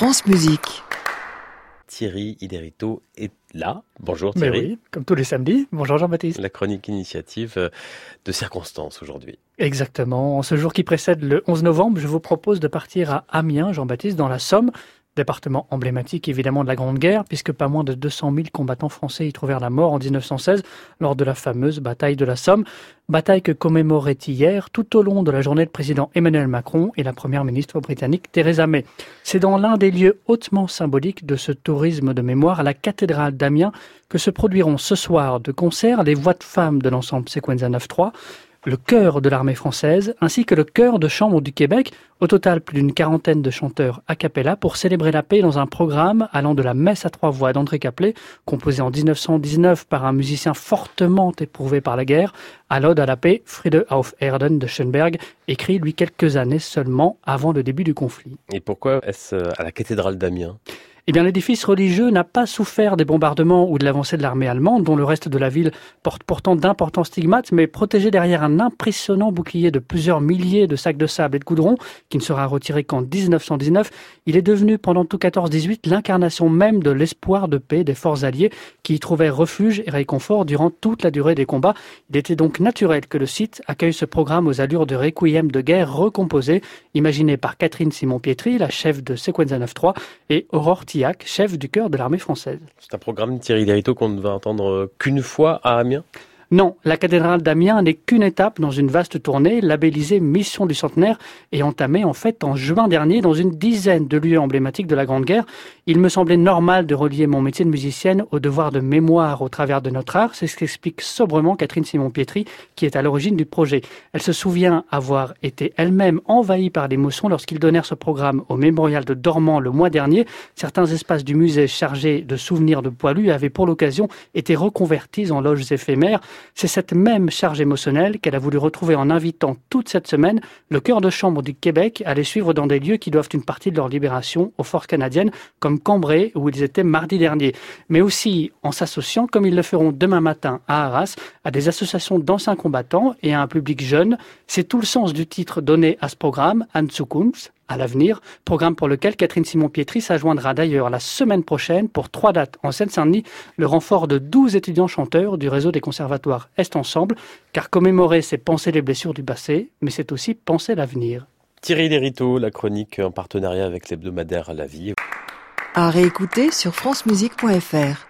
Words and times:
France 0.00 0.24
Musique. 0.24 0.82
Thierry 1.86 2.38
Iderito 2.40 3.02
est 3.18 3.34
là. 3.52 3.82
Bonjour 3.98 4.32
Mais 4.34 4.50
Thierry. 4.50 4.60
oui, 4.60 4.78
comme 4.90 5.04
tous 5.04 5.14
les 5.14 5.24
samedis. 5.24 5.68
Bonjour 5.72 5.98
Jean-Baptiste. 5.98 6.38
La 6.38 6.48
chronique 6.48 6.88
initiative 6.88 7.52
euh, 7.58 7.68
de 8.24 8.32
circonstances 8.32 9.02
aujourd'hui. 9.02 9.38
Exactement. 9.58 10.38
En 10.38 10.42
ce 10.42 10.56
jour 10.56 10.72
qui 10.72 10.84
précède 10.84 11.22
le 11.22 11.44
11 11.46 11.64
novembre, 11.64 12.00
je 12.00 12.06
vous 12.06 12.18
propose 12.18 12.60
de 12.60 12.66
partir 12.66 13.12
à 13.12 13.24
Amiens, 13.28 13.74
Jean-Baptiste, 13.74 14.16
dans 14.16 14.28
la 14.28 14.38
Somme, 14.38 14.70
département 15.16 15.66
emblématique 15.70 16.28
évidemment 16.28 16.62
de 16.62 16.68
la 16.68 16.76
Grande 16.76 16.98
Guerre, 16.98 17.24
puisque 17.24 17.52
pas 17.52 17.68
moins 17.68 17.84
de 17.84 17.94
200 17.94 18.32
000 18.34 18.46
combattants 18.52 18.88
français 18.88 19.26
y 19.26 19.32
trouvèrent 19.32 19.60
la 19.60 19.70
mort 19.70 19.92
en 19.92 19.98
1916 19.98 20.62
lors 21.00 21.16
de 21.16 21.24
la 21.24 21.34
fameuse 21.34 21.80
bataille 21.80 22.16
de 22.16 22.24
la 22.24 22.36
Somme, 22.36 22.64
bataille 23.08 23.42
que 23.42 23.52
commémorait 23.52 24.16
hier 24.28 24.70
tout 24.70 24.96
au 24.96 25.02
long 25.02 25.22
de 25.22 25.30
la 25.30 25.42
journée 25.42 25.64
le 25.64 25.70
président 25.70 26.10
Emmanuel 26.14 26.46
Macron 26.46 26.92
et 26.96 27.02
la 27.02 27.12
première 27.12 27.44
ministre 27.44 27.80
britannique 27.80 28.30
Theresa 28.30 28.66
May. 28.66 28.84
C'est 29.24 29.40
dans 29.40 29.58
l'un 29.58 29.76
des 29.76 29.90
lieux 29.90 30.20
hautement 30.26 30.68
symboliques 30.68 31.26
de 31.26 31.36
ce 31.36 31.52
tourisme 31.52 32.14
de 32.14 32.22
mémoire, 32.22 32.60
à 32.60 32.62
la 32.62 32.74
cathédrale 32.74 33.36
d'Amiens, 33.36 33.72
que 34.08 34.18
se 34.18 34.30
produiront 34.30 34.78
ce 34.78 34.94
soir 34.94 35.40
de 35.40 35.52
concert 35.52 36.04
les 36.04 36.14
voix 36.14 36.34
de 36.34 36.44
femmes 36.44 36.80
de 36.80 36.88
l'ensemble 36.88 37.28
Sequenza 37.28 37.68
9-3, 37.68 38.12
le 38.64 38.76
chœur 38.76 39.20
de 39.20 39.28
l'armée 39.28 39.54
française, 39.54 40.14
ainsi 40.20 40.44
que 40.44 40.54
le 40.54 40.64
chœur 40.64 40.98
de 40.98 41.08
chambre 41.08 41.40
du 41.40 41.52
Québec, 41.52 41.92
au 42.20 42.26
total 42.26 42.60
plus 42.60 42.74
d'une 42.74 42.92
quarantaine 42.92 43.40
de 43.40 43.50
chanteurs 43.50 44.02
a 44.06 44.14
cappella 44.14 44.56
pour 44.56 44.76
célébrer 44.76 45.10
la 45.12 45.22
paix 45.22 45.40
dans 45.40 45.58
un 45.58 45.66
programme 45.66 46.28
allant 46.32 46.54
de 46.54 46.62
la 46.62 46.74
messe 46.74 47.06
à 47.06 47.10
trois 47.10 47.30
voix 47.30 47.54
d'André 47.54 47.78
Caplet, 47.78 48.14
composé 48.44 48.82
en 48.82 48.90
1919 48.90 49.86
par 49.86 50.04
un 50.04 50.12
musicien 50.12 50.52
fortement 50.52 51.32
éprouvé 51.40 51.80
par 51.80 51.96
la 51.96 52.04
guerre, 52.04 52.34
à 52.68 52.80
l'ode 52.80 53.00
à 53.00 53.06
la 53.06 53.16
paix 53.16 53.42
Friede 53.46 53.86
auf 53.88 54.14
Erden 54.20 54.58
de 54.58 54.66
Schoenberg, 54.66 55.18
écrit 55.48 55.78
lui 55.78 55.94
quelques 55.94 56.36
années 56.36 56.58
seulement 56.58 57.18
avant 57.24 57.52
le 57.52 57.62
début 57.62 57.84
du 57.84 57.94
conflit. 57.94 58.36
Et 58.52 58.60
pourquoi 58.60 59.00
est-ce 59.06 59.34
euh, 59.34 59.50
à 59.56 59.62
la 59.62 59.72
cathédrale 59.72 60.18
d'Amiens? 60.18 60.58
Eh 61.10 61.12
bien, 61.12 61.24
l'édifice 61.24 61.64
religieux 61.64 62.10
n'a 62.10 62.22
pas 62.22 62.46
souffert 62.46 62.96
des 62.96 63.04
bombardements 63.04 63.68
ou 63.68 63.78
de 63.78 63.84
l'avancée 63.84 64.16
de 64.16 64.22
l'armée 64.22 64.46
allemande, 64.46 64.84
dont 64.84 64.94
le 64.94 65.02
reste 65.02 65.28
de 65.28 65.38
la 65.38 65.48
ville 65.48 65.72
porte 66.04 66.22
pourtant 66.22 66.54
d'importants 66.54 67.02
stigmates, 67.02 67.50
mais 67.50 67.66
protégé 67.66 68.12
derrière 68.12 68.44
un 68.44 68.60
impressionnant 68.60 69.32
bouclier 69.32 69.72
de 69.72 69.80
plusieurs 69.80 70.20
milliers 70.20 70.68
de 70.68 70.76
sacs 70.76 70.96
de 70.96 71.08
sable 71.08 71.34
et 71.34 71.38
de 71.40 71.44
goudron, 71.44 71.74
qui 72.10 72.18
ne 72.18 72.22
sera 72.22 72.46
retiré 72.46 72.84
qu'en 72.84 73.02
1919, 73.02 73.90
il 74.26 74.36
est 74.36 74.42
devenu 74.42 74.78
pendant 74.78 75.04
tout 75.04 75.16
14-18 75.16 75.88
l'incarnation 75.90 76.48
même 76.48 76.80
de 76.80 76.92
l'espoir 76.92 77.48
de 77.48 77.58
paix 77.58 77.82
des 77.82 77.96
forces 77.96 78.22
alliées 78.22 78.52
qui 78.84 78.94
y 78.94 79.00
trouvaient 79.00 79.30
refuge 79.30 79.82
et 79.84 79.90
réconfort 79.90 80.44
durant 80.44 80.70
toute 80.70 81.02
la 81.02 81.10
durée 81.10 81.34
des 81.34 81.44
combats. 81.44 81.74
Il 82.10 82.18
était 82.18 82.36
donc 82.36 82.60
naturel 82.60 83.08
que 83.08 83.18
le 83.18 83.26
site 83.26 83.62
accueille 83.66 83.92
ce 83.92 84.04
programme 84.04 84.46
aux 84.46 84.60
allures 84.60 84.86
de 84.86 84.94
requiem 84.94 85.50
de 85.50 85.60
guerre 85.60 85.92
recomposé, 85.92 86.62
imaginé 86.94 87.36
par 87.36 87.56
Catherine 87.56 87.90
Simon-Pietri, 87.90 88.58
la 88.58 88.70
chef 88.70 89.02
de 89.02 89.16
Sequenza 89.16 89.58
9-3, 89.58 89.96
et 90.28 90.46
Aurore 90.52 90.84
Chef 91.24 91.58
du 91.58 91.68
chœur 91.68 91.90
de 91.90 91.96
l'armée 91.96 92.18
française. 92.18 92.60
C'est 92.78 92.94
un 92.94 92.98
programme 92.98 93.38
Thierry 93.38 93.62
Iderito 93.62 93.94
qu'on 93.94 94.08
ne 94.08 94.20
va 94.20 94.30
entendre 94.30 94.70
euh, 94.70 94.92
qu'une 94.98 95.22
fois 95.22 95.60
à 95.62 95.78
Amiens? 95.78 96.04
Non, 96.52 96.74
la 96.84 96.96
cathédrale 96.96 97.42
d'Amiens 97.42 97.80
n'est 97.80 97.94
qu'une 97.94 98.24
étape 98.24 98.60
dans 98.60 98.72
une 98.72 98.88
vaste 98.88 99.22
tournée 99.22 99.60
labellisée 99.60 100.18
Mission 100.18 100.66
du 100.66 100.74
Centenaire 100.74 101.16
et 101.52 101.62
entamée 101.62 102.02
en 102.02 102.12
fait 102.12 102.42
en 102.42 102.56
juin 102.56 102.88
dernier 102.88 103.20
dans 103.20 103.34
une 103.34 103.52
dizaine 103.52 104.08
de 104.08 104.18
lieux 104.18 104.40
emblématiques 104.40 104.88
de 104.88 104.96
la 104.96 105.06
Grande 105.06 105.24
Guerre. 105.24 105.44
Il 105.86 106.00
me 106.00 106.08
semblait 106.08 106.36
normal 106.36 106.86
de 106.86 106.94
relier 106.96 107.28
mon 107.28 107.40
métier 107.40 107.64
de 107.64 107.70
musicienne 107.70 108.24
au 108.32 108.40
devoir 108.40 108.72
de 108.72 108.80
mémoire 108.80 109.42
au 109.42 109.48
travers 109.48 109.80
de 109.80 109.90
notre 109.90 110.16
art. 110.16 110.34
C'est 110.34 110.48
ce 110.48 110.56
qu'explique 110.56 111.02
sobrement 111.02 111.54
Catherine 111.54 111.84
Simon-Pietri, 111.84 112.46
qui 112.74 112.84
est 112.84 112.96
à 112.96 113.02
l'origine 113.02 113.36
du 113.36 113.46
projet. 113.46 113.82
Elle 114.12 114.22
se 114.22 114.32
souvient 114.32 114.84
avoir 114.90 115.34
été 115.44 115.72
elle-même 115.76 116.20
envahie 116.24 116.70
par 116.70 116.88
l'émotion 116.88 117.28
lorsqu'ils 117.28 117.60
donnèrent 117.60 117.86
ce 117.86 117.94
programme 117.94 118.42
au 118.48 118.56
mémorial 118.56 119.04
de 119.04 119.14
Dormant 119.14 119.60
le 119.60 119.70
mois 119.70 119.88
dernier. 119.88 120.26
Certains 120.56 120.86
espaces 120.86 121.22
du 121.22 121.36
musée 121.36 121.68
chargés 121.68 122.22
de 122.22 122.34
souvenirs 122.34 122.82
de 122.82 122.88
poilus 122.88 123.30
avaient 123.30 123.50
pour 123.50 123.66
l'occasion 123.66 124.08
été 124.34 124.56
reconvertis 124.56 125.30
en 125.30 125.40
loges 125.40 125.70
éphémères. 125.70 126.20
C'est 126.54 126.68
cette 126.68 126.92
même 126.92 127.30
charge 127.30 127.60
émotionnelle 127.60 128.18
qu'elle 128.18 128.34
a 128.34 128.38
voulu 128.38 128.58
retrouver 128.58 128.94
en 128.94 129.10
invitant 129.10 129.56
toute 129.70 129.88
cette 129.88 130.06
semaine 130.06 130.40
le 130.68 130.80
chœur 130.80 131.00
de 131.00 131.10
chambre 131.10 131.42
du 131.42 131.54
Québec 131.54 132.02
à 132.06 132.14
les 132.14 132.24
suivre 132.24 132.54
dans 132.54 132.66
des 132.66 132.78
lieux 132.78 132.96
qui 132.96 133.10
doivent 133.10 133.28
une 133.32 133.44
partie 133.44 133.70
de 133.70 133.76
leur 133.76 133.88
libération 133.88 134.52
aux 134.58 134.62
forces 134.62 134.86
canadiennes, 134.86 135.30
comme 135.58 135.78
Cambrai, 135.78 136.32
où 136.34 136.48
ils 136.48 136.62
étaient 136.62 136.84
mardi 136.84 137.18
dernier, 137.18 137.54
mais 137.88 138.00
aussi 138.00 138.52
en 138.62 138.72
s'associant, 138.72 139.26
comme 139.26 139.46
ils 139.46 139.56
le 139.56 139.62
feront 139.62 139.92
demain 139.92 140.20
matin 140.20 140.60
à 140.68 140.86
Arras, 140.86 141.16
à 141.44 141.50
des 141.50 141.68
associations 141.68 142.18
d'anciens 142.18 142.56
combattants 142.56 143.14
et 143.22 143.34
à 143.34 143.40
un 143.40 143.46
public 143.46 143.82
jeune. 143.82 144.18
C'est 144.46 144.64
tout 144.64 144.78
le 144.78 144.86
sens 144.86 145.12
du 145.12 145.26
titre 145.26 145.60
donné 145.60 145.98
à 146.00 146.08
ce 146.08 146.16
programme, 146.16 146.66
Anzukunft, 146.74 147.52
à 147.70 147.76
l'avenir, 147.76 148.20
programme 148.44 148.74
pour 148.74 148.88
lequel 148.88 149.16
Catherine 149.16 149.44
Simon-Pietri 149.44 150.00
s'ajoindra 150.00 150.52
d'ailleurs 150.52 150.90
la 150.90 150.98
semaine 150.98 151.44
prochaine 151.44 151.88
pour 151.88 152.10
trois 152.10 152.32
dates 152.32 152.58
en 152.62 152.72
Seine-Saint-Denis, 152.72 153.22
le 153.56 153.66
renfort 153.66 154.08
de 154.08 154.18
12 154.18 154.56
étudiants 154.56 154.88
chanteurs 154.88 155.38
du 155.38 155.48
réseau 155.48 155.70
des 155.70 155.80
conservatoires 155.80 156.50
Est 156.58 156.74
Ensemble, 156.74 157.14
car 157.52 157.70
commémorer, 157.70 158.22
c'est 158.22 158.38
penser 158.38 158.72
les 158.72 158.82
blessures 158.82 159.14
du 159.14 159.22
passé, 159.22 159.70
mais 159.80 159.90
c'est 159.90 160.10
aussi 160.10 160.34
penser 160.34 160.74
l'avenir. 160.74 161.26
Thierry 161.62 161.86
Iderito, 161.86 162.38
la 162.38 162.50
chronique 162.50 162.98
en 162.98 163.12
partenariat 163.12 163.66
avec 163.66 163.88
l'hebdomadaire 163.88 164.52
La 164.52 164.66
Vie. 164.66 164.94
À 165.74 165.90
réécouter 165.90 166.50
sur 166.50 166.74
francemusique.fr. 166.74 168.06